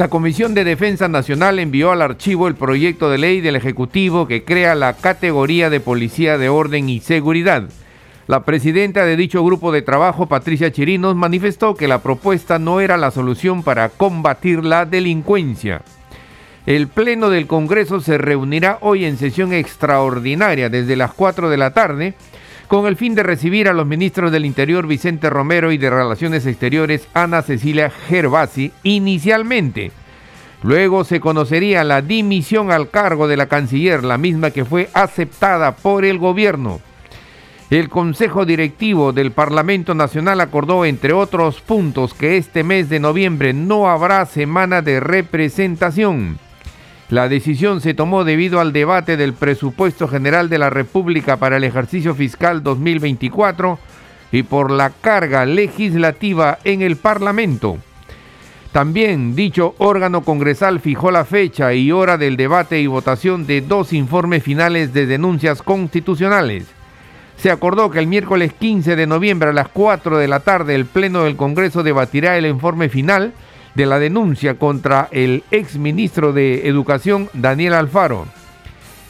[0.00, 4.44] La Comisión de Defensa Nacional envió al archivo el proyecto de ley del Ejecutivo que
[4.44, 7.64] crea la categoría de Policía de Orden y Seguridad.
[8.26, 12.96] La presidenta de dicho grupo de trabajo, Patricia Chirinos, manifestó que la propuesta no era
[12.96, 15.82] la solución para combatir la delincuencia.
[16.64, 21.74] El Pleno del Congreso se reunirá hoy en sesión extraordinaria desde las 4 de la
[21.74, 22.14] tarde
[22.70, 26.46] con el fin de recibir a los ministros del Interior Vicente Romero y de Relaciones
[26.46, 29.90] Exteriores Ana Cecilia Gervasi inicialmente.
[30.62, 35.74] Luego se conocería la dimisión al cargo de la canciller, la misma que fue aceptada
[35.74, 36.80] por el gobierno.
[37.70, 43.52] El Consejo Directivo del Parlamento Nacional acordó, entre otros puntos, que este mes de noviembre
[43.52, 46.38] no habrá semana de representación.
[47.10, 51.64] La decisión se tomó debido al debate del presupuesto general de la República para el
[51.64, 53.80] ejercicio fiscal 2024
[54.30, 57.78] y por la carga legislativa en el Parlamento.
[58.70, 63.92] También dicho órgano congresal fijó la fecha y hora del debate y votación de dos
[63.92, 66.66] informes finales de denuncias constitucionales.
[67.36, 70.84] Se acordó que el miércoles 15 de noviembre a las 4 de la tarde el
[70.84, 73.32] Pleno del Congreso debatirá el informe final
[73.74, 78.26] de la denuncia contra el ex ministro de Educación Daniel Alfaro.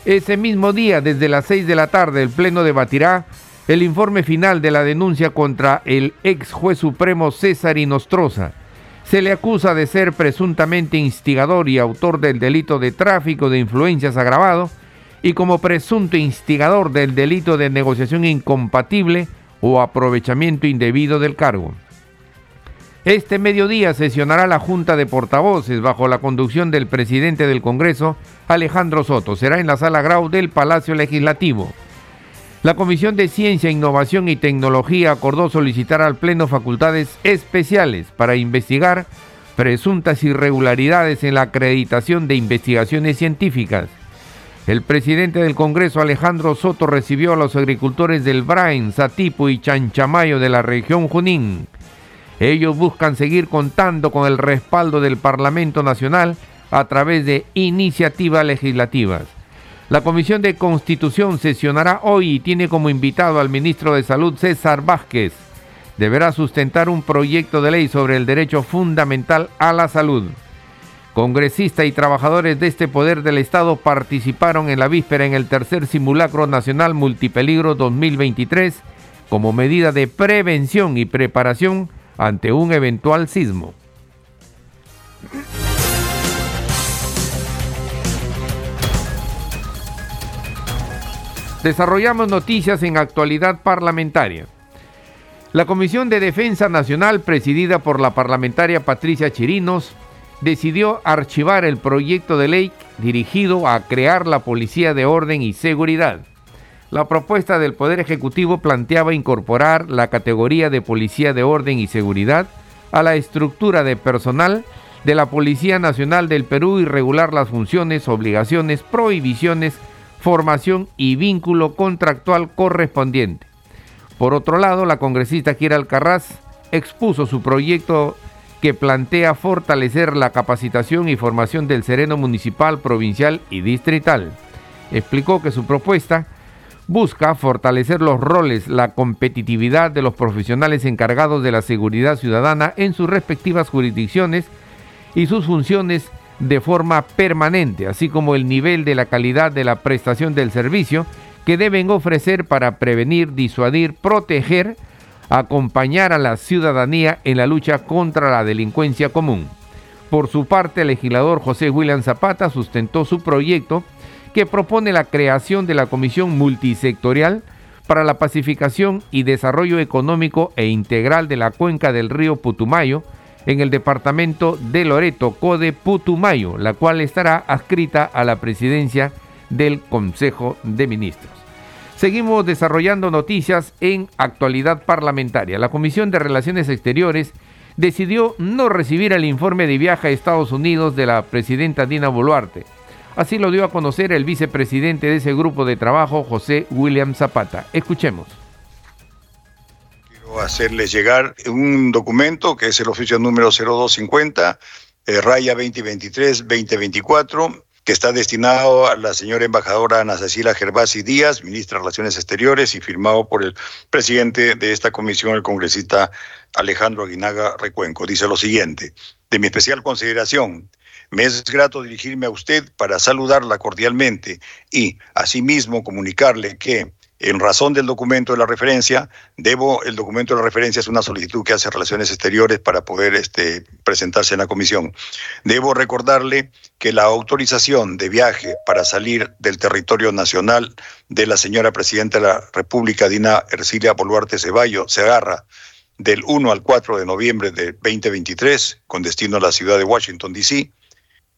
[0.04, 3.26] Ese mismo día, desde las 6 de la tarde, el Pleno debatirá
[3.68, 8.52] el informe final de la denuncia contra el ex juez supremo César Inostroza.
[9.04, 14.16] Se le acusa de ser presuntamente instigador y autor del delito de tráfico de influencias
[14.16, 14.70] agravado
[15.22, 19.28] y como presunto instigador del delito de negociación incompatible
[19.60, 21.74] o aprovechamiento indebido del cargo.
[23.06, 28.16] Este mediodía sesionará la Junta de Portavoces bajo la conducción del presidente del Congreso,
[28.46, 29.36] Alejandro Soto.
[29.36, 31.72] Será en la sala Grau del Palacio Legislativo.
[32.62, 39.06] La Comisión de Ciencia, Innovación y Tecnología acordó solicitar al Pleno facultades especiales para investigar
[39.56, 43.88] presuntas irregularidades en la acreditación de investigaciones científicas.
[44.66, 50.38] El presidente del Congreso, Alejandro Soto, recibió a los agricultores del Brain, Satipo y Chanchamayo
[50.38, 51.66] de la región Junín
[52.40, 56.36] ellos buscan seguir contando con el respaldo del Parlamento Nacional
[56.70, 59.24] a través de iniciativas legislativas.
[59.90, 64.82] La Comisión de Constitución sesionará hoy y tiene como invitado al ministro de Salud César
[64.82, 65.32] Vázquez.
[65.98, 70.30] Deberá sustentar un proyecto de ley sobre el derecho fundamental a la salud.
[71.12, 75.86] Congresistas y trabajadores de este poder del Estado participaron en la víspera en el tercer
[75.86, 78.80] simulacro nacional multipeligro 2023
[79.28, 81.90] como medida de prevención y preparación
[82.20, 83.72] ante un eventual sismo.
[91.62, 94.46] Desarrollamos noticias en actualidad parlamentaria.
[95.54, 99.92] La Comisión de Defensa Nacional, presidida por la parlamentaria Patricia Chirinos,
[100.42, 106.20] decidió archivar el proyecto de ley dirigido a crear la Policía de Orden y Seguridad.
[106.90, 112.48] La propuesta del Poder Ejecutivo planteaba incorporar la categoría de Policía de Orden y Seguridad
[112.90, 114.64] a la estructura de personal
[115.04, 119.74] de la Policía Nacional del Perú y regular las funciones, obligaciones, prohibiciones,
[120.18, 123.46] formación y vínculo contractual correspondiente.
[124.18, 126.40] Por otro lado, la congresista Kira Alcarraz
[126.72, 128.16] expuso su proyecto
[128.60, 134.32] que plantea fortalecer la capacitación y formación del sereno municipal, provincial y distrital.
[134.90, 136.26] Explicó que su propuesta
[136.90, 142.94] busca fortalecer los roles, la competitividad de los profesionales encargados de la seguridad ciudadana en
[142.94, 144.46] sus respectivas jurisdicciones
[145.14, 149.76] y sus funciones de forma permanente, así como el nivel de la calidad de la
[149.76, 151.06] prestación del servicio
[151.46, 154.76] que deben ofrecer para prevenir, disuadir, proteger,
[155.28, 159.46] acompañar a la ciudadanía en la lucha contra la delincuencia común.
[160.10, 163.84] Por su parte, el legislador José William Zapata sustentó su proyecto
[164.32, 167.42] que propone la creación de la Comisión Multisectorial
[167.86, 173.02] para la Pacificación y Desarrollo Económico e Integral de la Cuenca del Río Putumayo
[173.46, 179.12] en el departamento de Loreto, Code Putumayo, la cual estará adscrita a la presidencia
[179.48, 181.32] del Consejo de Ministros.
[181.96, 185.58] Seguimos desarrollando noticias en actualidad parlamentaria.
[185.58, 187.32] La Comisión de Relaciones Exteriores
[187.76, 192.64] decidió no recibir el informe de viaje a Estados Unidos de la presidenta Dina Boluarte
[193.16, 197.66] Así lo dio a conocer el vicepresidente de ese grupo de trabajo, José William Zapata.
[197.72, 198.28] Escuchemos
[200.08, 204.58] Quiero hacerles llegar un documento que es el oficio número 0250,
[205.06, 211.78] eh, raya 2023-2024, que está destinado a la señora embajadora Ana Cecilia Gervasi Díaz, ministra
[211.78, 213.56] de Relaciones Exteriores, y firmado por el
[213.90, 216.10] presidente de esta comisión, el congresista
[216.54, 218.06] Alejandro Aguinaga Recuenco.
[218.06, 218.94] Dice lo siguiente,
[219.30, 220.70] de mi especial consideración,
[221.10, 227.74] me es grato dirigirme a usted para saludarla cordialmente y, asimismo, comunicarle que en razón
[227.74, 231.52] del documento de la referencia, debo, el documento de la referencia es una solicitud que
[231.52, 234.94] hace Relaciones Exteriores para poder este, presentarse en la comisión.
[235.44, 240.74] Debo recordarle que la autorización de viaje para salir del territorio nacional
[241.10, 245.44] de la señora Presidenta de la República, Dina Ercilia Boluarte Ceballo, se agarra
[245.98, 250.32] del 1 al 4 de noviembre de 2023, con destino a la ciudad de Washington,
[250.32, 250.72] D.C.,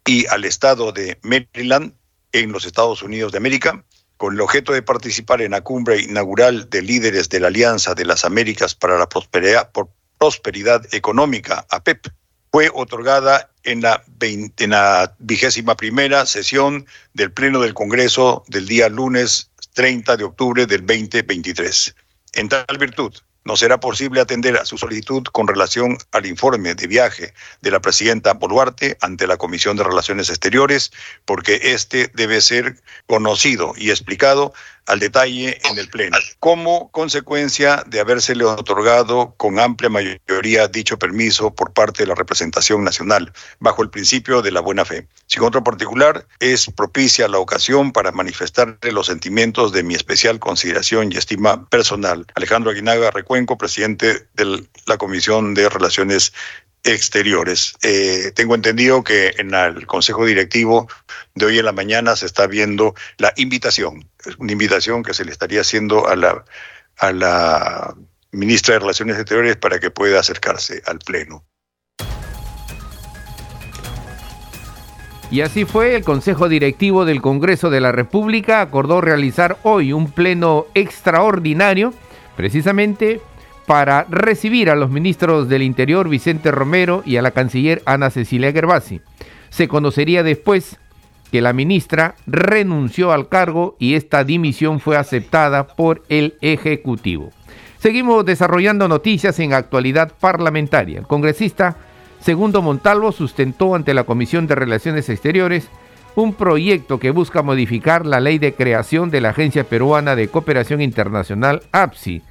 [0.05, 1.95] y al estado de Maryland,
[2.33, 3.85] en los Estados Unidos de América,
[4.17, 8.05] con el objeto de participar en la cumbre inaugural de líderes de la Alianza de
[8.05, 9.71] las Américas para la Prosperidad,
[10.19, 12.07] Prosperidad Económica, APEP,
[12.53, 18.89] fue otorgada en la, en la vigésima primera sesión del Pleno del Congreso del día
[18.89, 21.97] lunes 30 de octubre del 2023.
[22.35, 26.87] En tal virtud, no será posible atender a su solicitud con relación al informe de
[26.87, 30.93] viaje de la presidenta Boluarte ante la Comisión de Relaciones Exteriores,
[31.25, 34.53] porque este debe ser conocido y explicado
[34.87, 41.55] al detalle en el Pleno, como consecuencia de habérsele otorgado con amplia mayoría dicho permiso
[41.55, 45.07] por parte de la representación nacional, bajo el principio de la buena fe.
[45.27, 51.13] Sin otro particular, es propicia la ocasión para manifestarle los sentimientos de mi especial consideración
[51.13, 52.27] y estima personal.
[52.35, 56.33] Alejandro Aguinaga Recuenco, presidente de la Comisión de Relaciones
[56.85, 57.75] exteriores.
[57.83, 60.89] Eh, tengo entendido que en el Consejo Directivo
[61.35, 64.09] de hoy en la mañana se está viendo la invitación,
[64.39, 66.45] una invitación que se le estaría haciendo a la,
[66.99, 67.95] a la
[68.33, 71.45] ministra de Relaciones Exteriores para que pueda acercarse al Pleno.
[75.31, 80.11] Y así fue, el Consejo Directivo del Congreso de la República acordó realizar hoy un
[80.11, 81.95] pleno extraordinario,
[82.37, 83.23] precisamente
[83.67, 88.53] para recibir a los ministros del Interior Vicente Romero y a la canciller Ana Cecilia
[88.53, 89.01] Gervasi.
[89.51, 90.79] Se conocería después
[91.31, 97.31] que la ministra renunció al cargo y esta dimisión fue aceptada por el Ejecutivo.
[97.79, 100.99] Seguimos desarrollando noticias en actualidad parlamentaria.
[100.99, 101.77] El congresista
[102.23, 105.69] Segundo Montalvo sustentó ante la Comisión de Relaciones Exteriores
[106.15, 110.81] un proyecto que busca modificar la ley de creación de la Agencia Peruana de Cooperación
[110.81, 112.23] Internacional, APSI,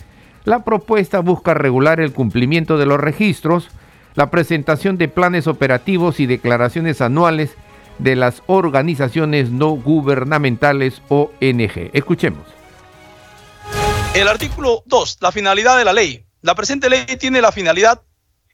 [0.44, 3.68] la propuesta busca regular el cumplimiento de los registros,
[4.16, 7.52] la presentación de planes operativos y declaraciones anuales
[8.00, 11.92] de las organizaciones no gubernamentales ONG.
[11.94, 12.46] Escuchemos.
[14.14, 16.26] El artículo 2, la finalidad de la ley.
[16.42, 18.02] La presente ley tiene la finalidad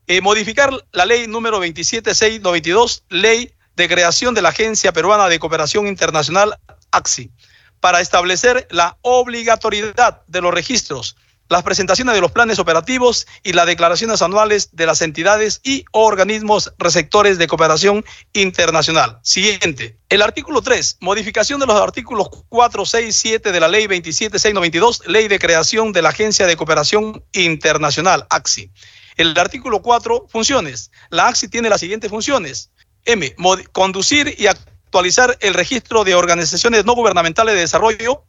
[0.06, 5.88] de modificar la ley número 27692, ley de creación de la Agencia Peruana de Cooperación
[5.88, 6.60] Internacional,
[6.92, 7.31] AXI,
[7.80, 11.16] para establecer la obligatoriedad de los registros
[11.50, 16.74] las presentaciones de los planes operativos y las declaraciones anuales de las entidades y organismos
[16.78, 19.20] receptores de cooperación internacional.
[19.22, 19.98] Siguiente.
[20.10, 25.28] El artículo 3, modificación de los artículos 4, 6, 7 de la ley 27692, ley
[25.28, 28.71] de creación de la Agencia de Cooperación Internacional, AXI.
[29.18, 30.92] El artículo 4, funciones.
[31.10, 32.71] La AXI tiene las siguientes funciones.
[33.04, 33.36] M,
[33.71, 38.24] conducir y actualizar el registro de organizaciones no gubernamentales de desarrollo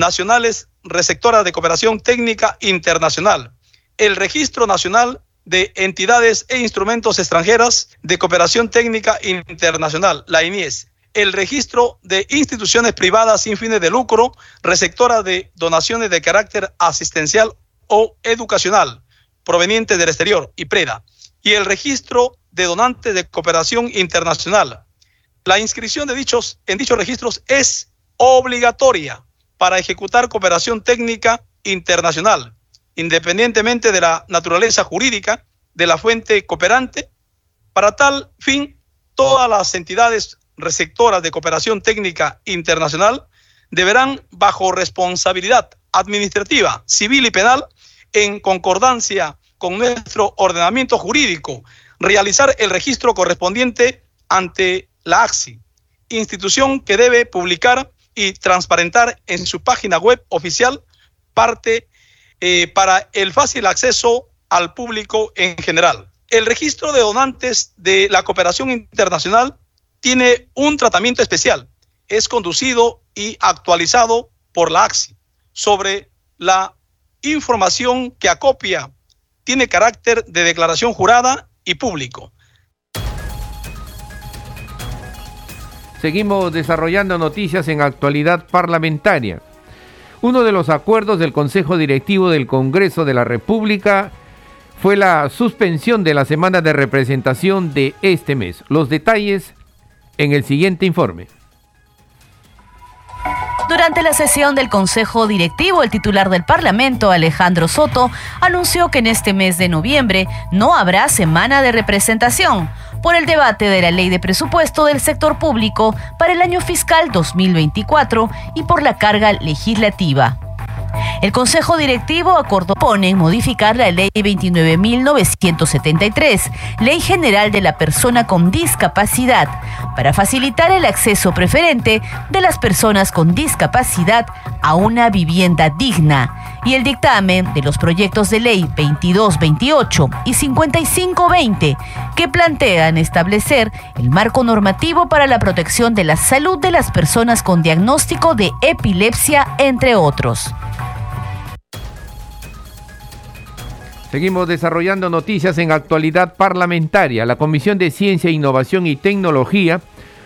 [0.00, 3.52] nacionales receptoras de cooperación técnica internacional,
[3.98, 11.32] el Registro Nacional de Entidades e Instrumentos Extranjeras de Cooperación Técnica Internacional, la INIES, el
[11.32, 17.52] registro de instituciones privadas sin fines de lucro, receptoras de donaciones de carácter asistencial
[17.86, 19.02] o educacional
[19.44, 21.04] provenientes del exterior, y PREDA,
[21.42, 24.84] y el registro de donantes de cooperación internacional.
[25.44, 29.24] La inscripción de dichos en dichos registros es obligatoria
[29.60, 32.54] para ejecutar cooperación técnica internacional,
[32.94, 37.10] independientemente de la naturaleza jurídica de la fuente cooperante.
[37.74, 38.80] Para tal fin,
[39.14, 43.26] todas las entidades receptoras de cooperación técnica internacional
[43.70, 47.66] deberán, bajo responsabilidad administrativa, civil y penal,
[48.14, 51.64] en concordancia con nuestro ordenamiento jurídico,
[51.98, 55.60] realizar el registro correspondiente ante la AXI,
[56.08, 60.82] institución que debe publicar y transparentar en su página web oficial
[61.34, 61.88] parte
[62.40, 66.10] eh, para el fácil acceso al público en general.
[66.28, 69.56] El registro de donantes de la cooperación internacional
[70.00, 71.68] tiene un tratamiento especial
[72.10, 75.16] es conducido y actualizado por la AXI
[75.52, 76.74] sobre la
[77.22, 78.92] información que acopia
[79.44, 82.32] tiene carácter de declaración jurada y público.
[86.00, 89.40] Seguimos desarrollando noticias en actualidad parlamentaria.
[90.22, 94.10] Uno de los acuerdos del Consejo Directivo del Congreso de la República
[94.80, 98.64] fue la suspensión de la semana de representación de este mes.
[98.68, 99.54] Los detalles
[100.16, 101.26] en el siguiente informe.
[103.68, 109.06] Durante la sesión del Consejo Directivo, el titular del Parlamento, Alejandro Soto, anunció que en
[109.06, 112.70] este mes de noviembre no habrá semana de representación
[113.02, 117.10] por el debate de la ley de presupuesto del sector público para el año fiscal
[117.12, 120.38] 2024 y por la carga legislativa.
[121.22, 128.50] El Consejo Directivo acordó pone modificar la Ley 29.973, Ley General de la Persona con
[128.50, 129.48] Discapacidad,
[129.94, 134.26] para facilitar el acceso preferente de las personas con discapacidad
[134.62, 141.76] a una vivienda digna y el dictamen de los proyectos de ley 2228 y 5520
[142.20, 147.42] que plantean establecer el marco normativo para la protección de la salud de las personas
[147.42, 150.52] con diagnóstico de epilepsia, entre otros.
[154.10, 157.24] Seguimos desarrollando noticias en actualidad parlamentaria.
[157.24, 159.80] La Comisión de Ciencia, Innovación y Tecnología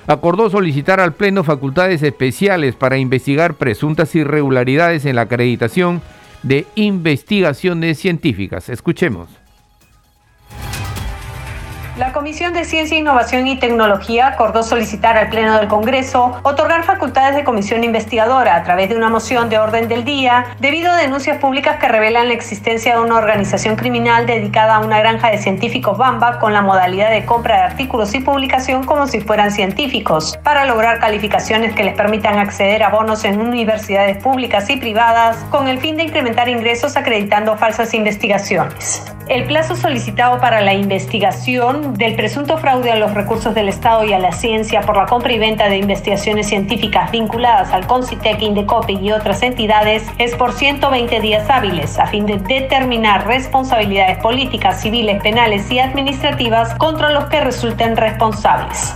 [0.08, 6.02] acordó solicitar al Pleno facultades especiales para investigar presuntas irregularidades en la acreditación
[6.42, 8.68] de investigaciones científicas.
[8.68, 9.43] Escuchemos.
[11.96, 17.37] La Comisión de Ciencia, Innovación y Tecnología acordó solicitar al Pleno del Congreso otorgar facultades
[17.37, 21.37] de comisión investigadora a través de una moción de orden del día debido a denuncias
[21.37, 25.99] públicas que revelan la existencia de una organización criminal dedicada a una granja de científicos
[25.99, 30.64] Bamba con la modalidad de compra de artículos y publicación como si fueran científicos, para
[30.64, 35.76] lograr calificaciones que les permitan acceder a bonos en universidades públicas y privadas con el
[35.76, 39.04] fin de incrementar ingresos acreditando falsas investigaciones.
[39.28, 44.12] El plazo solicitado para la investigación del presunto fraude a los recursos del Estado y
[44.12, 48.99] a la ciencia por la compra y venta de investigaciones científicas vinculadas al CONCITEC, INDECOPI
[49.00, 55.23] y otras entidades es por 120 días hábiles a fin de determinar responsabilidades políticas, civiles,
[55.23, 58.94] penales y administrativas contra los que resulten responsables.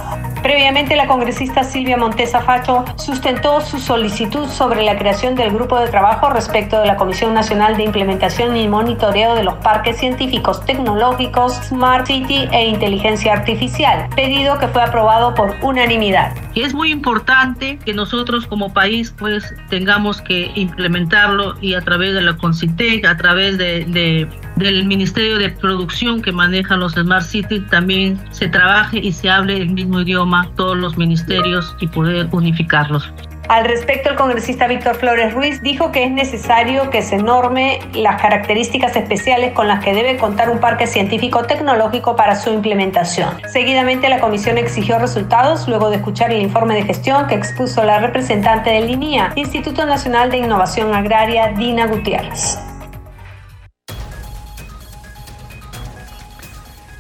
[0.49, 5.89] Previamente, la congresista Silvia Montesa Facho sustentó su solicitud sobre la creación del grupo de
[5.89, 11.53] trabajo respecto de la Comisión Nacional de Implementación y Monitoreo de los Parques Científicos Tecnológicos,
[11.65, 16.33] Smart City e Inteligencia Artificial, pedido que fue aprobado por unanimidad.
[16.61, 22.23] Es muy importante que nosotros como país pues tengamos que implementarlo y a través de
[22.23, 27.65] la CONCITEC, a través de, de del Ministerio de Producción que maneja los Smart Cities
[27.69, 33.09] también se trabaje y se hable el mismo idioma todos los ministerios y poder unificarlos.
[33.49, 38.21] Al respecto, el congresista Víctor Flores Ruiz dijo que es necesario que se norme las
[38.21, 43.31] características especiales con las que debe contar un parque científico tecnológico para su implementación.
[43.51, 48.01] Seguidamente, la comisión exigió resultados luego de escuchar el informe de gestión que expuso la
[48.01, 52.59] representante del INIA, Instituto Nacional de Innovación Agraria, Dina Gutiérrez.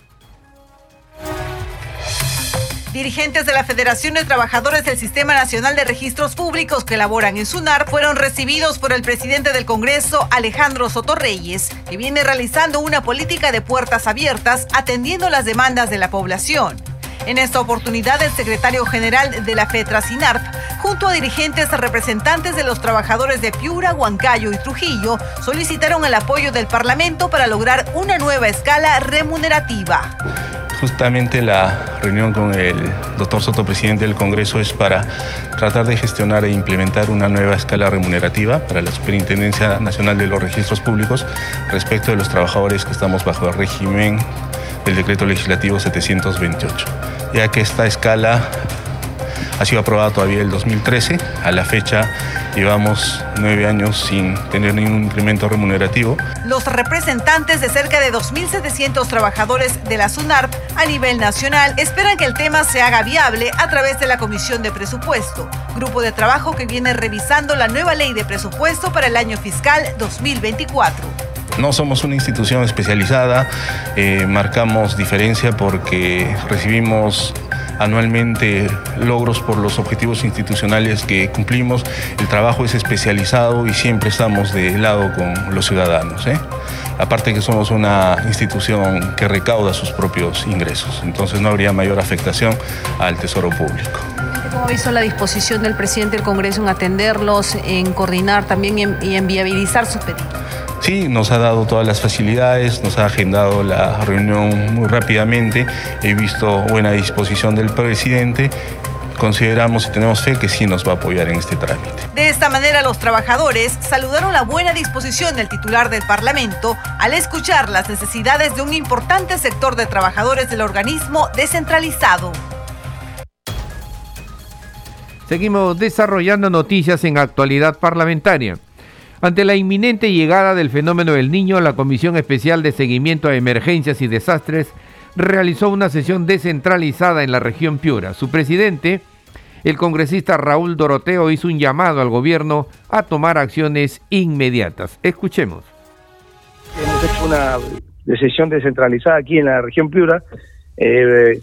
[2.93, 7.45] Dirigentes de la Federación de Trabajadores del Sistema Nacional de Registros Públicos que laboran en
[7.45, 13.51] SUNAR fueron recibidos por el presidente del Congreso, Alejandro Sotorreyes, que viene realizando una política
[13.51, 16.81] de puertas abiertas atendiendo las demandas de la población.
[17.27, 20.41] En esta oportunidad, el secretario general de la FETRA-SINARP,
[20.79, 26.51] junto a dirigentes representantes de los trabajadores de Piura, Huancayo y Trujillo, solicitaron el apoyo
[26.51, 30.17] del Parlamento para lograr una nueva escala remunerativa.
[30.79, 32.75] Justamente la reunión con el
[33.17, 35.05] doctor Soto, presidente del Congreso, es para
[35.57, 40.41] tratar de gestionar e implementar una nueva escala remunerativa para la Superintendencia Nacional de los
[40.41, 41.25] Registros Públicos
[41.69, 44.19] respecto de los trabajadores que estamos bajo el régimen
[44.85, 46.85] del decreto legislativo 728,
[47.33, 48.49] ya que esta escala
[49.59, 51.17] ha sido aprobada todavía el 2013.
[51.43, 52.09] A la fecha
[52.55, 56.17] llevamos nueve años sin tener ningún incremento remunerativo.
[56.45, 62.25] Los representantes de cerca de 2.700 trabajadores de la SUNARP a nivel nacional esperan que
[62.25, 66.55] el tema se haga viable a través de la Comisión de Presupuesto, grupo de trabajo
[66.55, 71.29] que viene revisando la nueva ley de presupuesto para el año fiscal 2024.
[71.57, 73.49] No somos una institución especializada,
[73.97, 77.33] eh, marcamos diferencia porque recibimos
[77.79, 81.83] anualmente logros por los objetivos institucionales que cumplimos.
[82.19, 86.27] El trabajo es especializado y siempre estamos de lado con los ciudadanos.
[86.27, 86.39] ¿eh?
[86.99, 92.57] Aparte que somos una institución que recauda sus propios ingresos, entonces no habría mayor afectación
[92.99, 93.99] al tesoro público.
[94.51, 99.27] ¿Cómo visto la disposición del presidente del Congreso en atenderlos, en coordinar también y en,
[99.27, 100.27] viabilizar sus pedidos?
[100.81, 105.65] Sí, nos ha dado todas las facilidades, nos ha agendado la reunión muy rápidamente,
[106.01, 108.49] he visto buena disposición del presidente
[109.19, 111.91] consideramos y tenemos fe que sí nos va a apoyar en este trámite.
[112.15, 117.69] De esta manera, los trabajadores saludaron la buena disposición del titular del Parlamento al escuchar
[117.69, 122.31] las necesidades de un importante sector de trabajadores del organismo descentralizado.
[125.27, 128.57] Seguimos desarrollando noticias en actualidad parlamentaria.
[129.21, 134.01] Ante la inminente llegada del fenómeno del niño, la Comisión Especial de Seguimiento a Emergencias
[134.01, 134.73] y Desastres
[135.17, 138.13] realizó una sesión descentralizada en la región Piura.
[138.13, 139.01] Su presidente,
[139.65, 144.97] el congresista Raúl Doroteo, hizo un llamado al gobierno a tomar acciones inmediatas.
[145.03, 145.65] Escuchemos.
[146.81, 150.23] Hemos hecho una sesión descentralizada aquí en la región Piura,
[150.77, 151.41] eh,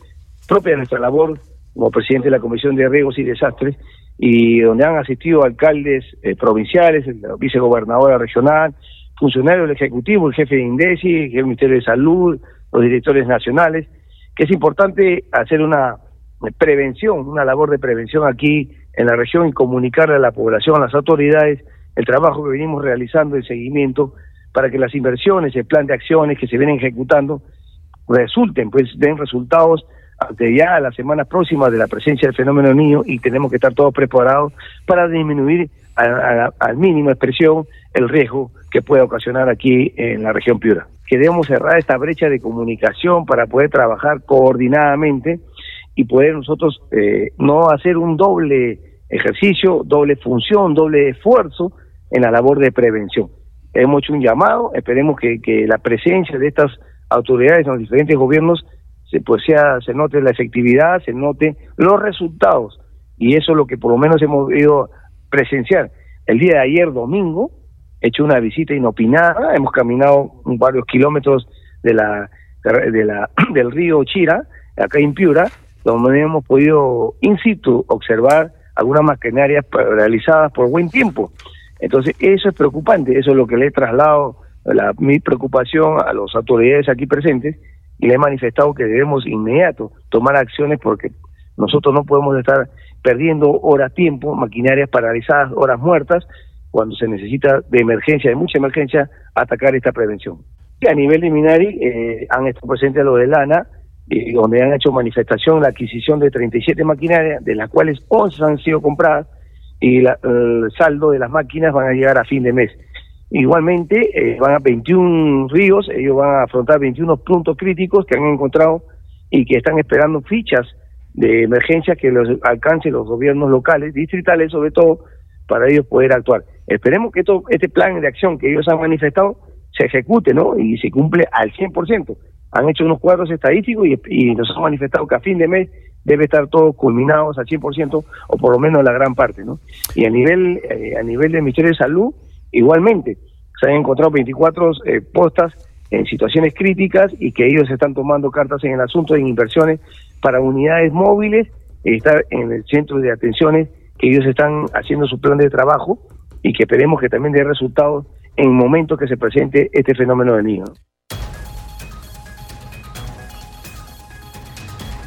[0.49, 1.39] propia de nuestra labor
[1.75, 3.77] como presidente de la Comisión de Riegos y Desastres,
[4.19, 8.75] y donde han asistido alcaldes eh, provinciales, el vicegobernadora regional,
[9.19, 12.41] funcionarios del Ejecutivo, el jefe de INDECI, el Ministerio de Salud,
[12.73, 13.87] los directores nacionales,
[14.35, 15.97] que es importante hacer una
[16.59, 20.87] prevención, una labor de prevención aquí en la región y comunicarle a la población, a
[20.87, 24.15] las autoridades, el trabajo que venimos realizando, el seguimiento,
[24.53, 27.43] para que las inversiones, el plan de acciones que se vienen ejecutando,
[28.09, 29.85] resulten, pues den resultados
[30.19, 33.75] ante ya las semanas próximas de la presencia del fenómeno niño y tenemos que estar
[33.75, 34.53] todos preparados
[34.87, 40.87] para disminuir al mínimo expresión el riesgo que pueda ocasionar aquí en la región Piura.
[41.07, 45.41] Queremos cerrar esta brecha de comunicación para poder trabajar coordinadamente
[45.95, 51.73] y poder nosotros eh, no hacer un doble ejercicio, doble función, doble esfuerzo
[52.11, 53.29] en la labor de prevención.
[53.73, 56.73] Hemos hecho un llamado, esperemos que, que la presencia de estas
[57.09, 58.65] autoridades en los diferentes gobiernos
[59.11, 62.79] se, pues sea, se note la efectividad, se note los resultados.
[63.17, 64.91] Y eso es lo que por lo menos hemos ido
[65.31, 65.91] presenciar.
[66.27, 67.51] El día de ayer, domingo,
[68.01, 71.49] he hecho una visita inopinada, hemos caminado varios kilómetros
[71.83, 72.31] de la,
[72.65, 74.43] de la, del río Chira,
[74.77, 75.47] acá en Piura,
[75.85, 81.33] donde hemos podido in situ observar algunas maquinarias realizadas por buen tiempo.
[81.79, 86.13] Entonces, eso es preocupante, eso es lo que le he trasladado la, mi preocupación a
[86.13, 87.57] las autoridades aquí presentes
[87.99, 91.11] y le he manifestado que debemos inmediato tomar acciones porque
[91.57, 92.69] nosotros no podemos estar
[93.03, 96.27] perdiendo horas tiempo, maquinarias paralizadas, horas muertas,
[96.71, 100.39] cuando se necesita de emergencia, de mucha emergencia, atacar esta prevención.
[100.81, 103.67] Y a nivel de Minari eh, han estado presentes los de Lana,
[104.11, 108.59] eh, donde han hecho manifestación la adquisición de 37 maquinarias, de las cuales 11 han
[108.59, 109.27] sido compradas,
[109.81, 112.71] y el saldo de las máquinas van a llegar a fin de mes.
[113.31, 118.25] Igualmente, eh, van a 21 ríos, ellos van a afrontar 21 puntos críticos que han
[118.25, 118.83] encontrado
[119.31, 120.67] y que están esperando fichas
[121.13, 125.01] de emergencia que los alcancen los gobiernos locales, distritales sobre todo,
[125.49, 126.45] para ellos poder actuar.
[126.67, 129.39] Esperemos que esto, este plan de acción que ellos han manifestado
[129.77, 130.59] se ejecute, ¿no?
[130.59, 132.17] Y se cumple al 100%.
[132.53, 135.69] Han hecho unos cuadros estadísticos y, nos han manifestado que a fin de mes
[136.05, 139.59] debe estar todo culminado al 100% o por lo menos la gran parte, ¿no?
[139.95, 142.15] Y a nivel eh, a nivel del Ministerio de Salud
[142.57, 143.19] Igualmente,
[143.61, 145.53] se han encontrado 24 eh, postas
[145.91, 149.79] en situaciones críticas y que ellos están tomando cartas en el asunto de inversiones
[150.23, 151.49] para unidades móviles,
[151.85, 155.99] estar en el centro de atenciones, que ellos están haciendo su plan de trabajo
[156.43, 160.35] y que esperemos que también dé resultados en el momento que se presente este fenómeno
[160.35, 160.65] del niño.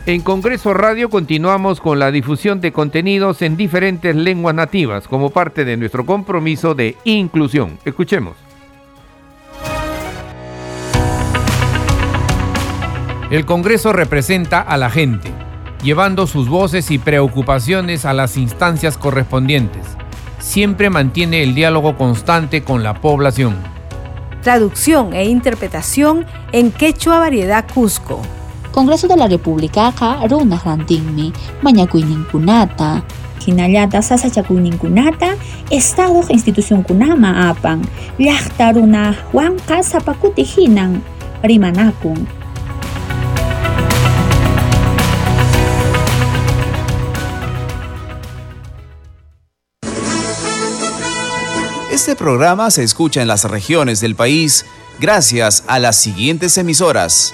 [0.10, 5.66] En Congreso Radio continuamos con la difusión de contenidos en diferentes lenguas nativas como parte
[5.66, 7.78] de nuestro compromiso de inclusión.
[7.86, 8.36] Escuchemos.
[13.30, 15.30] El Congreso representa a la gente,
[15.84, 19.86] llevando sus voces y preocupaciones a las instancias correspondientes.
[20.40, 23.58] Siempre mantiene el diálogo constante con la población.
[24.42, 28.24] Traducción e interpretación en quechua variedad Cusco.
[28.80, 29.94] Congreso de la República
[30.30, 33.04] runa rantinmi mañakuyninkunata
[33.46, 35.36] hinallata sasachakuyninkunata
[35.70, 37.82] Estado institución kunama apan.
[38.18, 41.04] Llaqta runa wanqa sapakuti hinan
[41.44, 42.26] rimanakun.
[51.92, 54.66] Este programa se escucha en las regiones del país
[55.02, 57.34] gracias a las siguientes emisoras.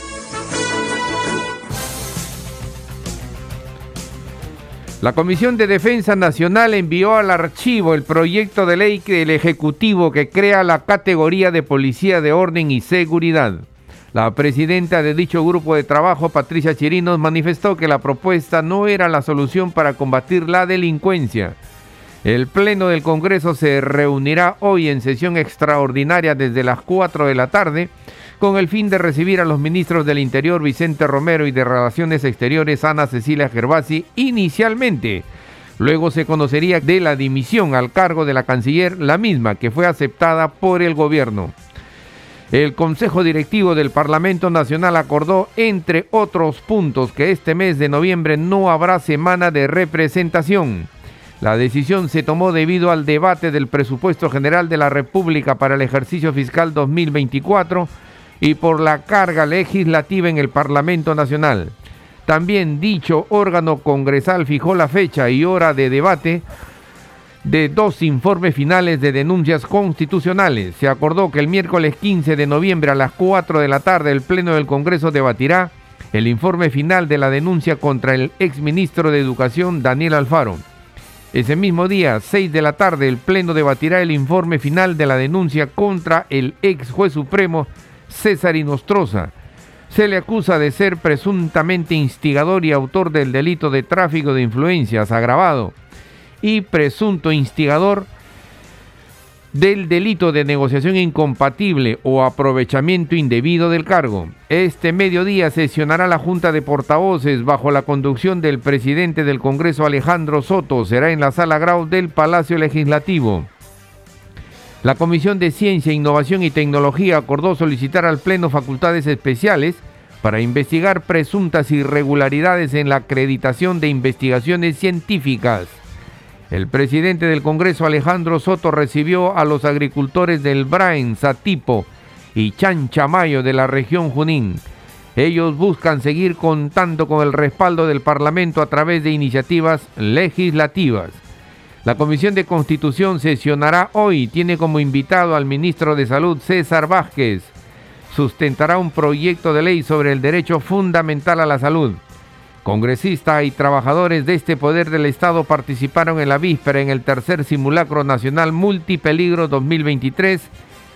[5.01, 10.29] La Comisión de Defensa Nacional envió al archivo el proyecto de ley del Ejecutivo que
[10.29, 13.55] crea la categoría de Policía de Orden y Seguridad.
[14.13, 19.09] La presidenta de dicho grupo de trabajo, Patricia Chirinos, manifestó que la propuesta no era
[19.09, 21.55] la solución para combatir la delincuencia.
[22.23, 27.47] El Pleno del Congreso se reunirá hoy en sesión extraordinaria desde las 4 de la
[27.47, 27.89] tarde
[28.41, 32.23] con el fin de recibir a los ministros del Interior Vicente Romero y de Relaciones
[32.23, 35.23] Exteriores Ana Cecilia Gervasi inicialmente.
[35.77, 39.85] Luego se conocería de la dimisión al cargo de la canciller, la misma que fue
[39.85, 41.53] aceptada por el gobierno.
[42.51, 48.37] El Consejo Directivo del Parlamento Nacional acordó, entre otros puntos, que este mes de noviembre
[48.37, 50.87] no habrá semana de representación.
[51.41, 55.83] La decisión se tomó debido al debate del presupuesto general de la República para el
[55.83, 57.87] ejercicio fiscal 2024
[58.41, 61.69] y por la carga legislativa en el Parlamento Nacional.
[62.25, 66.41] También dicho órgano congresal fijó la fecha y hora de debate
[67.43, 70.75] de dos informes finales de denuncias constitucionales.
[70.75, 74.21] Se acordó que el miércoles 15 de noviembre a las 4 de la tarde el
[74.21, 75.71] Pleno del Congreso debatirá
[76.11, 80.57] el informe final de la denuncia contra el exministro de Educación Daniel Alfaro.
[81.31, 85.15] Ese mismo día, 6 de la tarde, el Pleno debatirá el informe final de la
[85.15, 87.67] denuncia contra el ex juez supremo
[88.11, 89.31] César Inostroza.
[89.89, 95.11] Se le acusa de ser presuntamente instigador y autor del delito de tráfico de influencias
[95.11, 95.73] agravado
[96.41, 98.05] y presunto instigador
[99.53, 104.29] del delito de negociación incompatible o aprovechamiento indebido del cargo.
[104.47, 110.41] Este mediodía sesionará la Junta de Portavoces bajo la conducción del presidente del Congreso Alejandro
[110.41, 110.85] Soto.
[110.85, 113.45] Será en la sala Grau del Palacio Legislativo.
[114.83, 119.75] La Comisión de Ciencia, Innovación y Tecnología acordó solicitar al Pleno facultades especiales
[120.23, 125.67] para investigar presuntas irregularidades en la acreditación de investigaciones científicas.
[126.49, 131.85] El presidente del Congreso, Alejandro Soto, recibió a los agricultores del Brain, Satipo
[132.33, 134.55] y Chanchamayo de la región Junín.
[135.15, 141.11] Ellos buscan seguir contando con el respaldo del Parlamento a través de iniciativas legislativas.
[141.83, 144.27] La Comisión de Constitución sesionará hoy.
[144.27, 147.41] Tiene como invitado al ministro de Salud, César Vázquez.
[148.15, 151.93] Sustentará un proyecto de ley sobre el derecho fundamental a la salud.
[152.61, 157.43] Congresistas y trabajadores de este poder del Estado participaron en la víspera en el tercer
[157.43, 160.39] simulacro nacional Multipeligro 2023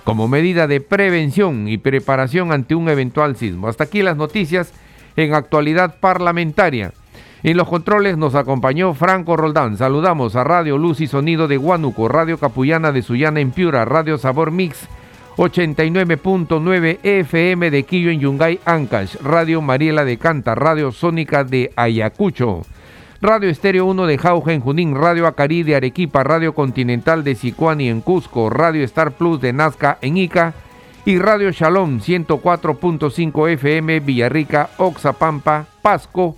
[0.04, 3.68] como medida de prevención y preparación ante un eventual sismo.
[3.68, 4.72] Hasta aquí las noticias
[5.16, 6.94] en actualidad parlamentaria.
[7.46, 9.78] En los controles nos acompañó Franco Roldán.
[9.78, 14.18] Saludamos a Radio Luz y Sonido de Huánuco, Radio Capullana de Sullana en Piura, Radio
[14.18, 14.88] Sabor Mix
[15.38, 22.64] 89.9 FM de Quillo en Yungay, Ancash, Radio Mariela de Canta, Radio Sónica de Ayacucho,
[23.22, 27.90] Radio Estéreo 1 de Jauja en Junín, Radio Acari de Arequipa, Radio Continental de Sicuani
[27.90, 30.56] en Cusco, Radio Star Plus de Nazca en Ica
[31.06, 36.38] y Radio Shalom 104.5 FM Villarrica, Oxapampa, Pasco,